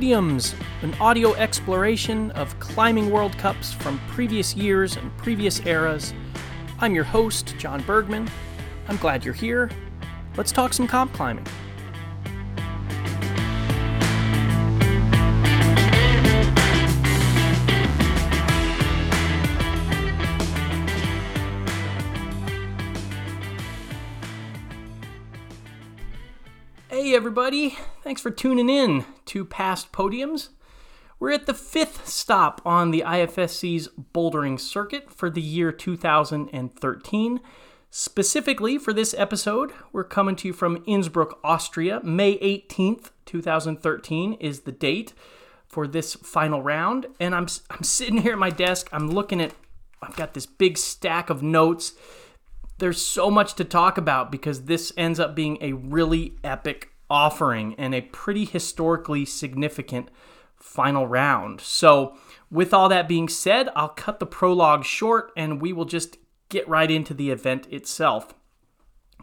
Podiums, 0.00 0.54
an 0.80 0.94
audio 0.94 1.34
exploration 1.34 2.30
of 2.30 2.58
climbing 2.58 3.10
World 3.10 3.36
Cups 3.36 3.74
from 3.74 4.00
previous 4.08 4.56
years 4.56 4.96
and 4.96 5.14
previous 5.18 5.60
eras. 5.66 6.14
I'm 6.78 6.94
your 6.94 7.04
host, 7.04 7.54
John 7.58 7.82
Bergman. 7.82 8.26
I'm 8.88 8.96
glad 8.96 9.26
you're 9.26 9.34
here. 9.34 9.70
Let's 10.38 10.52
talk 10.52 10.72
some 10.72 10.86
comp 10.86 11.12
climbing. 11.12 11.44
Hey, 27.10 27.16
everybody. 27.16 27.76
Thanks 28.04 28.22
for 28.22 28.30
tuning 28.30 28.68
in 28.68 29.04
to 29.24 29.44
Past 29.44 29.90
Podiums. 29.90 30.50
We're 31.18 31.32
at 31.32 31.46
the 31.46 31.54
fifth 31.54 32.06
stop 32.06 32.62
on 32.64 32.92
the 32.92 33.02
IFSC's 33.04 33.88
bouldering 34.14 34.60
circuit 34.60 35.12
for 35.12 35.28
the 35.28 35.40
year 35.40 35.72
2013. 35.72 37.40
Specifically 37.90 38.78
for 38.78 38.92
this 38.92 39.12
episode, 39.14 39.72
we're 39.92 40.04
coming 40.04 40.36
to 40.36 40.46
you 40.46 40.54
from 40.54 40.84
Innsbruck, 40.86 41.40
Austria. 41.42 42.00
May 42.04 42.38
18th, 42.38 43.10
2013 43.26 44.34
is 44.34 44.60
the 44.60 44.70
date 44.70 45.12
for 45.66 45.88
this 45.88 46.14
final 46.14 46.62
round. 46.62 47.06
And 47.18 47.34
I'm, 47.34 47.48
I'm 47.70 47.82
sitting 47.82 48.18
here 48.18 48.34
at 48.34 48.38
my 48.38 48.50
desk. 48.50 48.88
I'm 48.92 49.10
looking 49.10 49.40
at, 49.40 49.52
I've 50.00 50.14
got 50.14 50.34
this 50.34 50.46
big 50.46 50.78
stack 50.78 51.28
of 51.28 51.42
notes 51.42 51.94
there's 52.80 53.04
so 53.04 53.30
much 53.30 53.54
to 53.54 53.64
talk 53.64 53.98
about 53.98 54.32
because 54.32 54.62
this 54.62 54.90
ends 54.96 55.20
up 55.20 55.34
being 55.34 55.58
a 55.60 55.74
really 55.74 56.32
epic 56.42 56.89
offering 57.10 57.74
and 57.76 57.94
a 57.94 58.00
pretty 58.00 58.44
historically 58.44 59.24
significant 59.24 60.08
final 60.56 61.06
round. 61.06 61.60
So, 61.60 62.16
with 62.50 62.72
all 62.74 62.88
that 62.88 63.08
being 63.08 63.28
said, 63.28 63.68
I'll 63.74 63.88
cut 63.88 64.18
the 64.20 64.26
prologue 64.26 64.84
short 64.84 65.32
and 65.36 65.60
we 65.60 65.72
will 65.72 65.84
just 65.84 66.18
get 66.48 66.68
right 66.68 66.90
into 66.90 67.14
the 67.14 67.30
event 67.30 67.66
itself. 67.70 68.34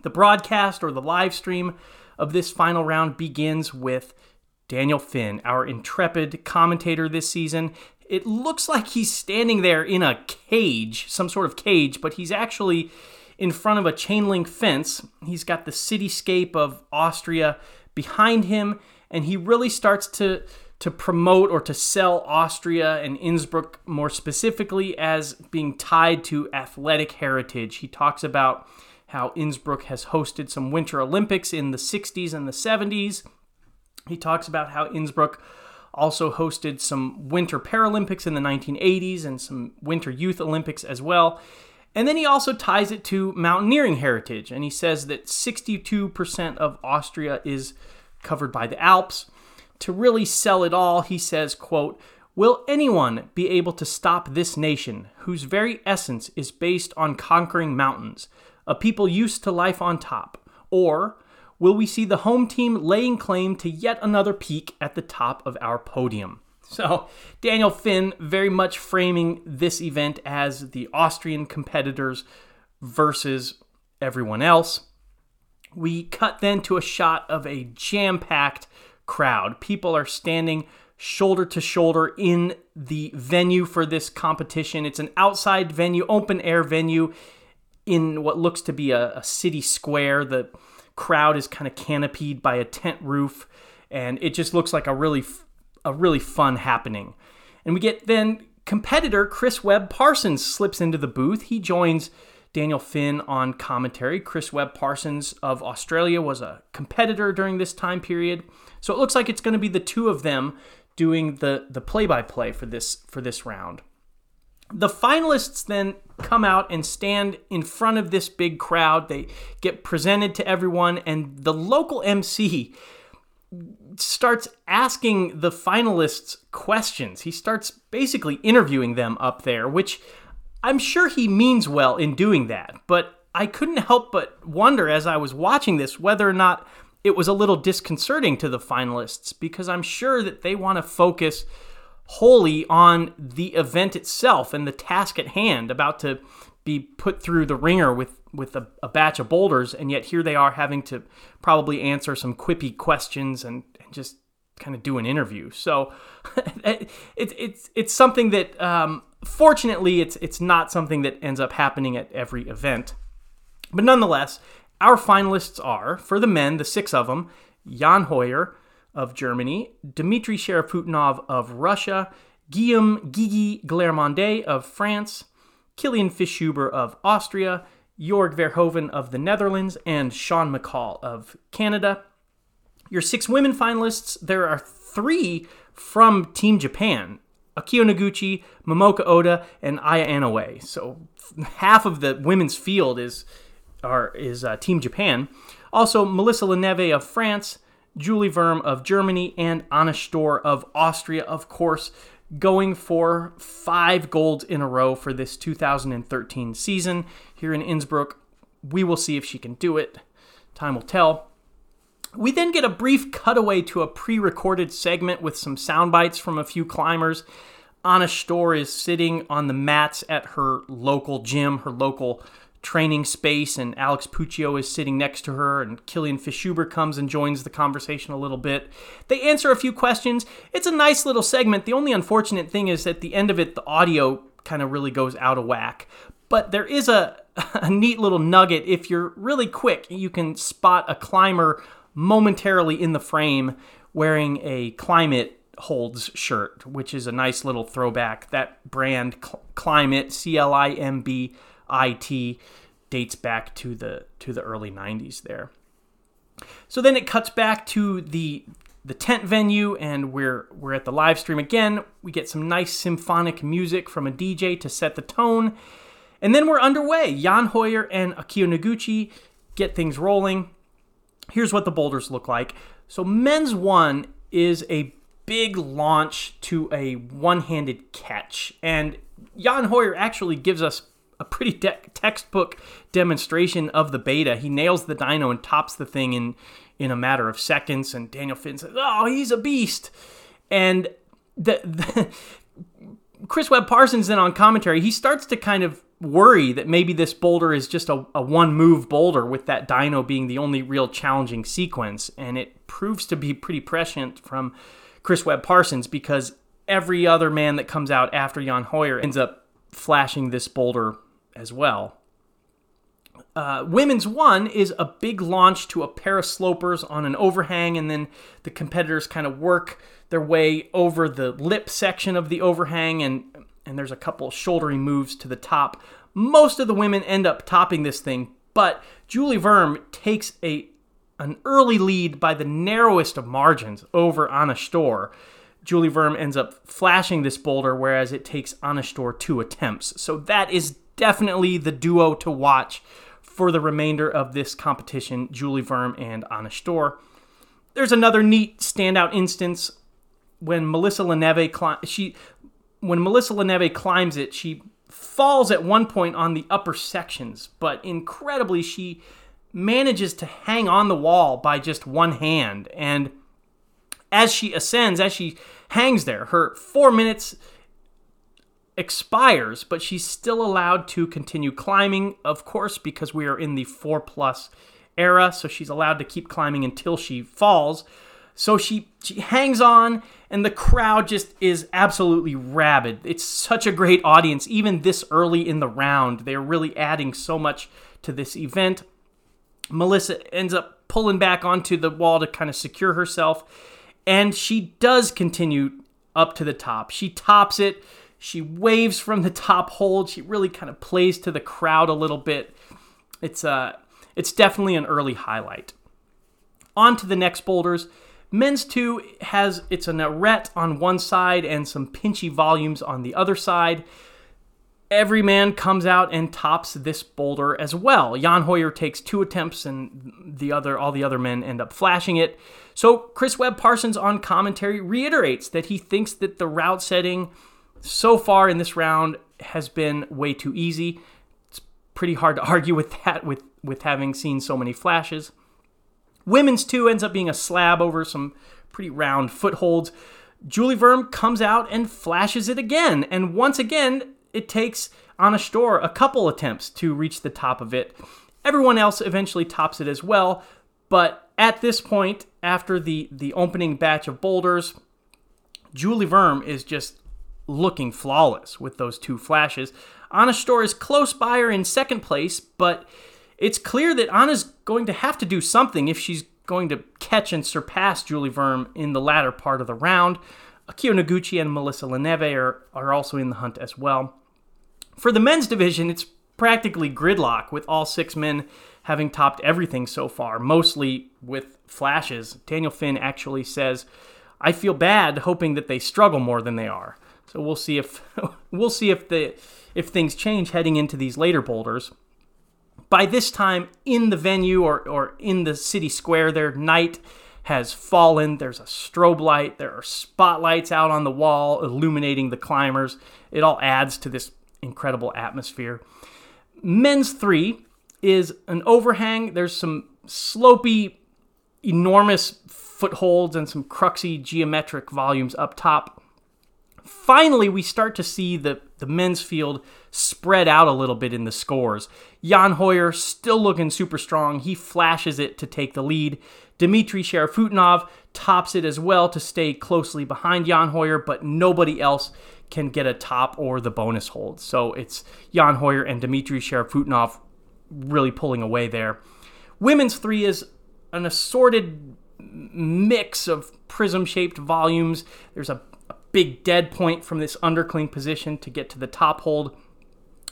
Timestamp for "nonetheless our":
163.83-164.95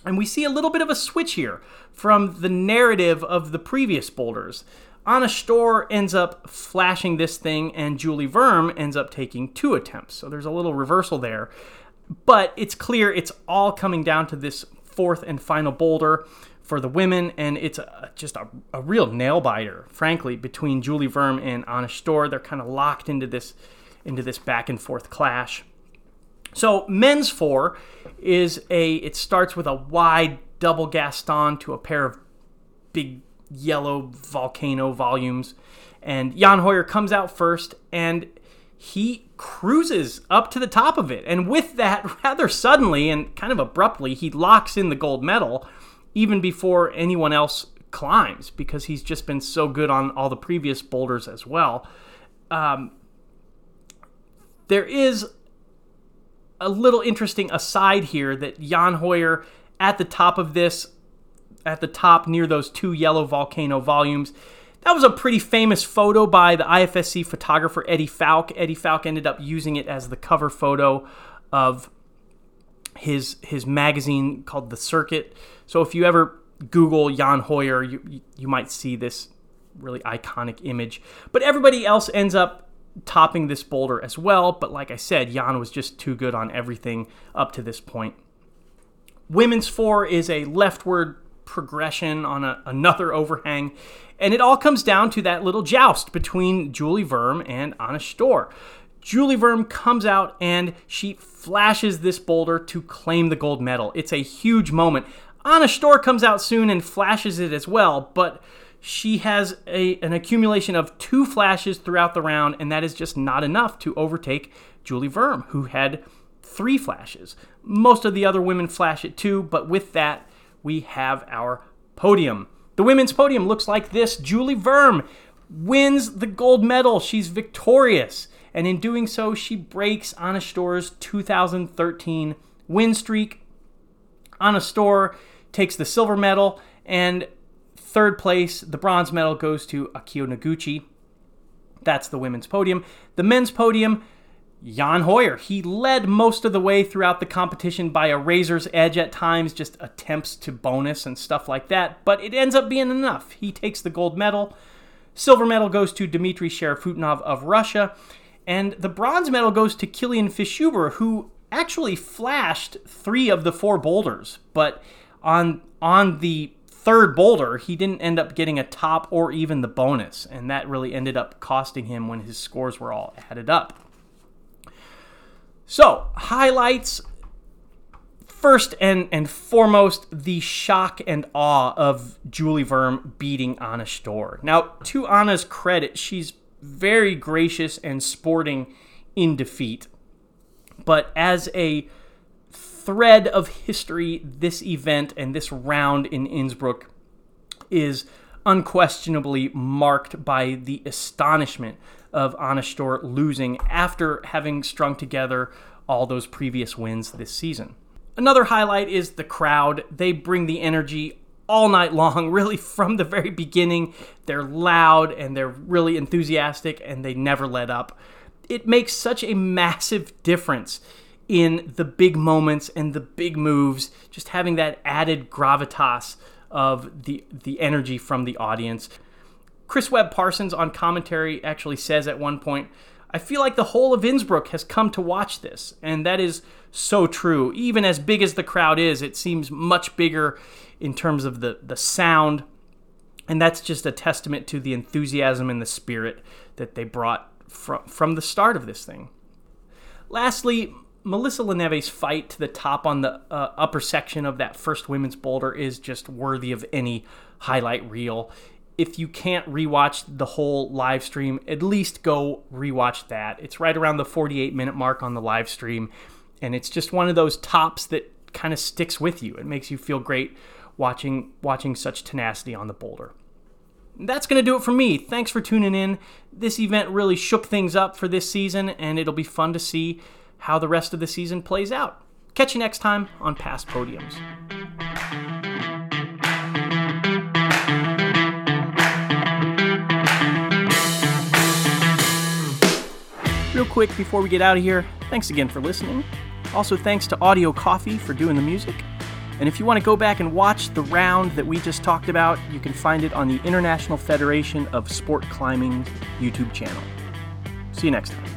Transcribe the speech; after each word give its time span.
And 0.06 0.18
we 0.18 0.26
see 0.26 0.44
a 0.44 0.50
little 0.50 0.70
bit 0.70 0.82
of 0.82 0.90
a 0.90 0.96
switch 0.96 1.34
here 1.34 1.62
from 1.92 2.42
the 2.42 2.50
narrative 2.50 3.24
of 3.24 3.52
the 3.52 3.60
previous 3.60 4.10
boulders. 4.10 4.64
Anna 5.08 5.28
Stöhr 5.28 5.86
ends 5.92 6.16
up 6.16 6.50
flashing 6.50 7.18
this 7.18 7.38
thing, 7.38 7.76
and 7.76 8.00
Julie 8.00 8.28
Wurm 8.28 8.74
ends 8.76 8.96
up 8.96 9.12
taking 9.12 9.54
two 9.54 9.76
attempts. 9.76 10.16
So 10.16 10.30
there's 10.30 10.46
a 10.46 10.52
little 10.52 10.74
reversal 10.74 11.20
there. 11.20 11.50
But 12.26 12.54
it's 12.56 12.76
clear 12.76 13.12
it's 13.12 13.32
all 13.48 13.72
coming 13.72 14.04
down 14.04 14.28
to 14.28 14.36
this 14.36 14.66
fourth 14.84 15.24
and 15.24 15.42
final 15.42 15.72
boulder 15.72 16.26
for 16.62 16.80
the 16.80 16.90
women, 16.90 17.32
and 17.38 17.58
it's 17.58 17.78
a, 17.78 18.12
just 18.16 18.36
a, 18.36 18.48
a, 18.74 18.82
real 18.82 19.12
nail 19.12 19.40
biter, 19.40 19.86
frankly, 19.90 20.36
between 20.36 20.82
Julie 20.82 21.08
Wurm 21.08 21.40
and 21.40 21.64
Anna 21.68 21.88
Stöhr. 21.88 22.28
They're 22.28 22.40
kind 22.40 22.62
of 22.62 22.68
locked 22.68 23.08
into 23.08 23.28
this 23.28 23.54
into 24.06 24.22
this 24.22 24.38
back 24.38 24.70
and 24.70 24.80
forth 24.80 25.10
clash. 25.10 25.66
So 26.54 26.86
men's 26.88 27.30
four 27.30 27.78
is 28.18 28.64
a 28.70 28.96
it 28.96 29.16
starts 29.16 29.56
with 29.56 29.68
a 29.68 29.76
wide 29.76 30.40
double 30.60 30.88
Gaston 30.88 31.58
to 31.58 31.74
a 31.74 31.78
pair 31.78 32.06
of 32.06 32.18
big 32.94 33.22
yellow 33.52 34.10
volcano 34.14 34.94
volumes, 34.94 35.56
and 36.02 36.38
Jan 36.38 36.60
Hoyer 36.60 36.84
comes 36.84 37.12
out 37.12 37.36
first 37.36 37.76
and 37.92 38.28
he 38.78 39.30
cruises 39.38 40.22
up 40.30 40.52
to 40.52 40.60
the 40.60 40.68
top 40.68 40.98
of 40.98 41.12
it. 41.12 41.24
And 41.26 41.48
with 41.48 41.76
that, 41.76 42.06
rather 42.24 42.48
suddenly 42.48 43.10
and 43.10 43.36
kind 43.36 43.52
of 43.52 43.60
abruptly, 43.60 44.14
he 44.14 44.30
locks 44.30 44.78
in 44.78 44.90
the 44.90 44.96
gold 44.96 45.24
medal 45.24 45.68
even 46.14 46.40
before 46.40 46.94
anyone 46.94 47.34
else 47.34 47.68
climbs 47.92 48.50
because 48.50 48.86
he's 48.86 49.04
just 49.04 49.26
been 49.26 49.42
so 49.42 49.68
good 49.68 49.90
on 49.90 50.12
all 50.12 50.30
the 50.30 50.36
previous 50.36 50.82
boulders 50.82 51.28
as 51.28 51.46
well. 51.46 51.88
Um, 52.52 52.92
there 54.68 54.86
is 54.86 55.26
a 56.60 56.70
little 56.70 57.02
interesting 57.02 57.52
aside 57.52 58.06
here 58.06 58.36
that 58.36 58.60
Jan 58.60 58.96
Hoyer 58.96 59.46
at 59.80 59.98
the 59.98 60.06
top 60.06 60.38
of 60.38 60.54
this, 60.54 60.88
at 61.66 61.82
the 61.82 61.88
top 61.88 62.28
near 62.28 62.48
those 62.48 62.70
two 62.70 62.94
yellow 62.94 63.26
volcano 63.26 63.80
volumes, 63.80 64.34
that 64.82 64.94
was 64.94 65.04
a 65.04 65.10
pretty 65.10 65.40
famous 65.40 65.84
photo 65.84 66.28
by 66.28 66.56
the 66.56 66.64
IFSC 66.64 67.26
photographer 67.26 67.84
Eddie 67.88 68.08
Fowke. 68.08 68.52
Eddie 68.56 68.76
Fowke 68.76 69.08
ended 69.08 69.26
up 69.26 69.38
using 69.40 69.76
it 69.76 69.88
as 69.88 70.10
the 70.10 70.16
cover 70.16 70.50
photo 70.50 71.08
of 71.52 71.90
his 72.98 73.38
his 73.42 73.66
magazine 73.66 74.44
called 74.44 74.70
The 74.70 74.78
Circuit. 74.78 75.36
So 75.66 75.82
if 75.82 75.96
you 75.96 76.06
ever 76.06 76.40
Google 76.70 77.10
Jan 77.10 77.40
Hoyer, 77.40 77.82
you 77.84 78.22
you 78.38 78.48
might 78.48 78.72
see 78.72 78.96
this 78.96 79.30
really 79.78 80.00
iconic 80.02 80.60
image. 80.64 81.02
But 81.32 81.42
everybody 81.42 81.86
else 81.86 82.10
ends 82.14 82.36
up 82.36 82.65
topping 83.04 83.48
this 83.48 83.64
boulder 83.64 84.04
as 84.04 84.18
well. 84.18 84.52
But 84.54 84.72
like 84.72 84.92
I 84.92 84.96
said, 84.96 85.32
Jan 85.32 85.60
was 85.60 85.70
just 85.70 86.00
too 86.00 86.16
good 86.16 86.34
on 86.34 86.52
everything 86.52 87.08
up 87.34 87.52
to 87.54 87.62
this 87.62 87.82
point. 87.82 88.16
Women's 89.30 89.68
four 89.68 90.06
is 90.06 90.30
a 90.30 90.46
leftward 90.46 91.18
progression 91.46 92.26
on 92.26 92.44
a, 92.44 92.62
another 92.66 93.14
overhang. 93.14 93.72
And 94.20 94.34
it 94.34 94.42
all 94.42 94.58
comes 94.58 94.84
down 94.84 95.10
to 95.12 95.22
that 95.24 95.44
little 95.44 95.62
joust 95.62 96.12
between 96.12 96.72
Julie 96.72 97.04
Wurm 97.04 97.44
and 97.50 97.74
Anna 97.80 98.00
Stöhr. 98.00 98.50
Julie 99.02 99.38
Wurm 99.38 99.70
comes 99.70 100.06
out 100.06 100.36
and 100.42 100.74
she 100.88 101.14
flashes 101.14 102.00
this 102.00 102.18
boulder 102.18 102.58
to 102.58 102.82
claim 102.82 103.30
the 103.30 103.36
gold 103.36 103.62
medal. 103.62 103.92
It's 103.94 104.14
a 104.14 104.24
huge 104.24 104.72
moment. 104.72 105.06
Anna 105.46 105.66
Stöhr 105.66 106.02
comes 106.02 106.24
out 106.24 106.42
soon 106.42 106.70
and 106.72 106.84
flashes 106.84 107.38
it 107.38 107.54
as 107.54 107.68
well, 107.68 108.10
but 108.16 108.42
she 108.86 109.20
has 109.20 109.58
a, 109.68 110.00
an 110.02 110.14
accumulation 110.14 110.76
of 110.76 110.98
two 110.98 111.26
flashes 111.26 111.78
throughout 111.78 112.14
the 112.14 112.22
round, 112.22 112.56
and 112.60 112.72
that 112.72 112.84
is 112.84 112.94
just 112.94 113.18
not 113.18 113.44
enough 113.44 113.80
to 113.80 113.94
overtake 113.96 114.54
Julie 114.84 115.10
Wurm, 115.10 115.46
who 115.48 115.64
had 115.64 116.04
three 116.42 116.78
flashes. 116.78 117.36
Most 117.64 118.06
of 118.06 118.14
the 118.14 118.26
other 118.26 118.42
women 118.42 118.68
flash 118.68 119.04
it 119.04 119.18
too, 119.18 119.44
but 119.44 119.68
with 119.68 119.94
that, 119.94 120.30
we 120.64 120.82
have 120.82 121.26
our 121.28 121.62
podium. 121.96 122.48
The 122.76 122.84
women's 122.84 123.14
podium 123.14 123.48
looks 123.48 123.68
like 123.68 123.90
this 123.90 124.18
Julie 124.18 124.56
Wurm 124.56 125.08
wins 125.50 126.18
the 126.18 126.28
gold 126.28 126.64
medal. 126.64 127.00
She's 127.00 127.28
victorious 127.28 128.28
and 128.56 128.66
in 128.66 128.80
doing 128.80 129.06
so, 129.06 129.36
she 129.36 129.58
breaks 129.58 130.14
Anna 130.14 130.40
Stöhr's 130.40 130.92
2013 131.02 132.36
win 132.70 132.94
streak. 132.94 133.42
Anna 134.40 134.60
Stöhr 134.60 135.14
takes 135.52 135.76
the 135.76 135.84
silver 135.84 136.16
medal, 136.16 136.62
and 136.86 137.28
third 137.96 138.18
place, 138.18 138.60
the 138.60 138.78
bronze 138.78 139.14
medal, 139.14 139.36
goes 139.36 139.66
to 139.66 139.88
Akiyo 139.96 140.28
Noguchi. 140.28 140.84
That's 141.82 142.10
the 142.10 142.18
women's 142.18 142.46
podium. 142.46 142.84
The 143.16 143.24
men's 143.24 143.52
podium, 143.52 144.04
Jan 144.62 145.04
Hoyer. 145.04 145.38
He 145.38 145.62
led 145.62 146.06
most 146.06 146.44
of 146.44 146.52
the 146.52 146.60
way 146.60 146.84
throughout 146.84 147.22
the 147.22 147.26
competition 147.26 147.92
by 147.92 148.08
a 148.08 148.18
razor's 148.18 148.68
edge 148.74 148.98
at 148.98 149.14
times, 149.14 149.54
just 149.54 149.78
attempts 149.80 150.36
to 150.36 150.52
bonus 150.52 151.06
and 151.06 151.18
stuff 151.18 151.48
like 151.48 151.70
that, 151.70 152.04
but 152.04 152.22
it 152.22 152.34
ends 152.34 152.54
up 152.54 152.68
being 152.68 152.92
enough. 152.92 153.32
He 153.32 153.54
takes 153.54 153.82
the 153.82 153.90
gold 153.90 154.18
medal. 154.18 154.54
Silver 155.14 155.46
medal 155.46 155.70
goes 155.70 155.94
to 155.94 156.06
Dmitry 156.06 156.50
Sharafutdinov 156.50 157.22
of 157.22 157.44
Russia. 157.44 157.96
And 158.46 158.74
the 158.74 158.90
bronze 158.90 159.30
medal 159.30 159.52
goes 159.52 159.74
to 159.78 159.88
Kilian 159.88 160.28
Fischhuber, 160.28 160.96
who 160.96 161.32
actually 161.50 161.96
flashed 161.96 162.76
three 162.86 163.30
of 163.30 163.46
the 163.46 163.54
four 163.54 163.78
boulders, 163.78 164.40
but 164.54 164.84
on 165.24 165.62
on 165.82 166.20
the 166.20 166.52
third 166.86 167.16
boulder, 167.16 167.58
he 167.58 167.76
didn't 167.76 168.00
end 168.00 168.20
up 168.20 168.36
getting 168.36 168.60
a 168.60 168.64
top 168.64 169.08
or 169.10 169.32
even 169.32 169.62
the 169.62 169.68
bonus, 169.68 170.26
and 170.26 170.50
that 170.50 170.70
really 170.70 170.94
ended 170.94 171.18
up 171.18 171.40
costing 171.40 171.86
him 171.86 172.08
when 172.08 172.22
his 172.22 172.38
scores 172.38 172.80
were 172.80 172.94
all 172.94 173.16
added 173.30 173.50
up. 173.50 173.80
So, 175.66 176.12
highlights 176.16 177.02
first 178.28 178.76
and, 178.80 179.10
and 179.12 179.28
foremost, 179.28 180.06
the 180.12 180.40
shock 180.40 181.02
and 181.08 181.26
awe 181.34 181.74
of 181.76 182.20
Julie 182.30 182.64
Wurm 182.64 183.14
beating 183.18 183.58
Anna 183.58 183.86
Stöhr. 183.86 184.42
Now, 184.44 184.74
to 184.84 185.08
Anna's 185.08 185.44
credit, 185.44 185.98
she's 185.98 186.34
very 186.62 187.16
gracious 187.16 187.80
and 187.80 188.04
sporting 188.04 188.76
in 189.16 189.36
defeat. 189.36 189.88
But 190.84 191.12
as 191.16 191.50
a 191.56 191.88
thread 192.86 193.28
of 193.28 193.48
history, 193.48 194.22
this 194.24 194.62
event 194.62 195.14
and 195.18 195.34
this 195.34 195.52
round 195.52 196.06
in 196.08 196.28
Innsbruck 196.28 196.90
is 197.72 198.06
unquestionably 198.46 199.50
marked 199.50 200.24
by 200.24 200.54
the 200.54 200.84
astonishment 200.86 201.78
of 202.14 202.36
Anna 202.40 202.62
Stöhr 202.62 203.00
losing 203.04 203.58
after 203.70 204.22
having 204.26 204.64
strung 204.64 204.96
together 204.96 205.52
all 205.90 206.06
those 206.06 206.28
previous 206.28 206.78
wins 206.78 207.12
this 207.12 207.32
season. 207.32 207.76
Another 208.18 208.46
highlight 208.46 208.88
is 208.88 209.12
the 209.12 209.24
crowd. 209.24 209.84
They 209.92 210.12
bring 210.12 210.46
the 210.46 210.62
energy 210.62 211.20
all 211.50 211.70
night 211.70 211.94
long, 211.94 212.30
really 212.32 212.58
from 212.58 212.98
the 212.98 213.04
very 213.04 213.30
beginning. 213.30 213.94
They're 214.26 214.44
loud 214.44 215.12
and 215.12 215.36
they're 215.36 215.50
really 215.50 215.98
enthusiastic 215.98 216.82
and 216.86 217.04
they 217.04 217.14
never 217.14 217.48
let 217.48 217.70
up. 217.70 217.98
It 218.48 218.68
makes 218.68 218.94
such 218.94 219.24
a 219.24 219.34
massive 219.34 220.22
difference 220.22 220.82
in 221.28 221.74
the 221.76 221.86
big 221.86 222.16
moments 222.16 222.70
and 222.76 222.94
the 222.94 223.00
big 223.00 223.36
moves, 223.38 223.92
just 224.12 224.30
having 224.30 224.56
that 224.56 224.80
added 224.86 225.30
gravitas 225.30 226.18
of 226.52 227.04
the 227.04 227.24
the 227.32 227.60
energy 227.60 227.98
from 227.98 228.26
the 228.26 228.38
audience. 228.38 228.90
Chris 229.68 229.90
Webb 229.90 230.12
Parsons 230.12 230.54
on 230.54 230.72
commentary 230.72 231.44
actually 231.44 231.76
says 231.76 232.08
at 232.08 232.20
one 232.20 232.40
point, 232.40 232.70
I 233.10 233.18
feel 233.18 233.40
like 233.40 233.56
the 233.56 233.66
whole 233.66 233.94
of 233.94 234.06
Innsbruck 234.06 234.50
has 234.50 234.64
come 234.64 234.92
to 234.92 235.02
watch 235.02 235.42
this, 235.42 235.74
and 235.82 236.06
that 236.06 236.20
is 236.20 236.42
so 236.72 237.08
true. 237.08 237.52
Even 237.54 237.86
as 237.86 237.98
big 237.98 238.22
as 238.22 238.34
the 238.34 238.44
crowd 238.44 238.78
is, 238.78 239.02
it 239.02 239.16
seems 239.16 239.50
much 239.50 239.96
bigger 239.96 240.38
in 240.80 240.94
terms 240.94 241.26
of 241.26 241.40
the, 241.40 241.58
the 241.64 241.78
sound. 241.78 242.44
And 243.28 243.42
that's 243.42 243.62
just 243.62 243.86
a 243.86 243.92
testament 243.92 244.46
to 244.48 244.60
the 244.60 244.74
enthusiasm 244.74 245.50
and 245.50 245.62
the 245.62 245.66
spirit 245.66 246.20
that 246.58 246.76
they 246.76 246.84
brought 246.84 247.32
from, 247.50 247.86
from 247.88 248.16
the 248.16 248.22
start 248.22 248.56
of 248.56 248.66
this 248.66 248.86
thing. 248.86 249.10
Lastly, 250.10 250.76
Melissa 251.06 251.44
Le 251.44 251.54
Nevé's 251.54 251.88
fight 251.88 252.32
to 252.32 252.40
the 252.40 252.48
top 252.48 252.88
on 252.88 253.02
the 253.02 253.22
uh, 253.30 253.52
upper 253.58 253.80
section 253.80 254.26
of 254.26 254.40
that 254.40 254.56
first 254.56 254.90
women's 254.90 255.16
boulder 255.16 255.52
is 255.52 255.78
just 255.78 256.10
worthy 256.10 256.52
of 256.52 256.66
any 256.74 257.06
highlight 257.40 257.88
reel. 257.88 258.32
If 258.76 258.98
you 258.98 259.08
can't 259.08 259.48
rewatch 259.48 260.04
the 260.08 260.26
whole 260.26 260.68
live 260.72 261.04
stream, 261.04 261.40
at 261.48 261.62
least 261.62 262.02
go 262.02 262.42
rewatch 262.52 263.08
that. 263.10 263.40
It's 263.40 263.60
right 263.60 263.78
around 263.78 263.98
the 263.98 264.04
48 264.04 264.56
minute 264.56 264.74
mark 264.74 265.04
on 265.04 265.14
the 265.14 265.22
live 265.22 265.48
stream 265.48 265.92
And 266.42 266.56
it's 266.56 266.72
just 266.72 266.92
one 266.92 267.08
of 267.08 267.14
those 267.14 267.38
tops 267.38 267.86
that 267.88 268.12
kind 268.34 268.52
of 268.52 268.60
sticks 268.60 269.00
with 269.00 269.22
you. 269.22 269.36
It 269.36 269.46
makes 269.46 269.70
you 269.70 269.78
feel 269.78 270.00
great 270.00 270.36
watching 270.76 271.34
watching 271.44 271.76
such 271.76 272.04
tenacity 272.04 272.56
on 272.56 272.66
the 272.66 272.74
boulder. 272.74 273.14
That's 273.98 274.26
going 274.26 274.44
to 274.44 274.52
do 274.52 274.58
it 274.58 274.64
for 274.64 274.72
me. 274.72 274.98
Thanks 274.98 275.30
for 275.30 275.40
tuning 275.40 275.76
in. 275.76 276.00
This 276.34 276.60
event 276.60 276.90
really 276.90 277.16
shook 277.16 277.46
things 277.46 277.76
up 277.76 277.96
for 277.96 278.10
this 278.10 278.30
season, 278.30 278.72
and 278.72 279.00
it'll 279.00 279.14
be 279.14 279.24
fun 279.24 279.54
to 279.54 279.60
see 279.60 280.02
how 280.46 280.60
the 280.60 280.68
rest 280.68 280.94
of 280.94 281.00
the 281.00 281.08
season 281.08 281.42
plays 281.42 281.72
out. 281.72 282.04
Catch 282.36 282.54
you 282.54 282.60
next 282.60 282.78
time 282.78 283.08
on 283.20 283.34
Past 283.34 283.68
Podiums. 283.68 284.14
Real 293.56 293.66
quick 293.66 293.90
before 293.98 294.22
we 294.22 294.30
get 294.30 294.44
out 294.44 294.56
of 294.56 294.62
here, 294.62 294.86
thanks 295.10 295.32
again 295.32 295.50
for 295.50 295.60
listening. 295.62 296.04
Also, 296.54 296.78
thanks 296.78 297.08
to 297.08 297.18
AudioCoffee 297.18 298.00
for 298.00 298.14
doing 298.14 298.36
the 298.36 298.42
music. 298.44 298.76
And 299.40 299.50
if 299.50 299.60
you 299.60 299.66
want 299.66 299.80
to 299.80 299.84
go 299.84 299.98
back 299.98 300.20
and 300.20 300.32
watch 300.32 300.72
the 300.76 300.84
round 300.84 301.32
that 301.32 301.48
we 301.48 301.58
just 301.58 301.82
talked 301.82 302.08
about, 302.08 302.38
you 302.52 302.60
can 302.60 302.72
find 302.72 303.04
it 303.04 303.14
on 303.14 303.28
the 303.28 303.42
International 303.46 303.98
Federation 303.98 304.68
of 304.68 304.92
Sport 304.92 305.24
Climbing 305.24 305.84
YouTube 306.20 306.54
channel. 306.54 306.84
See 307.72 307.88
you 307.88 307.92
next 307.92 308.12
time. 308.12 308.35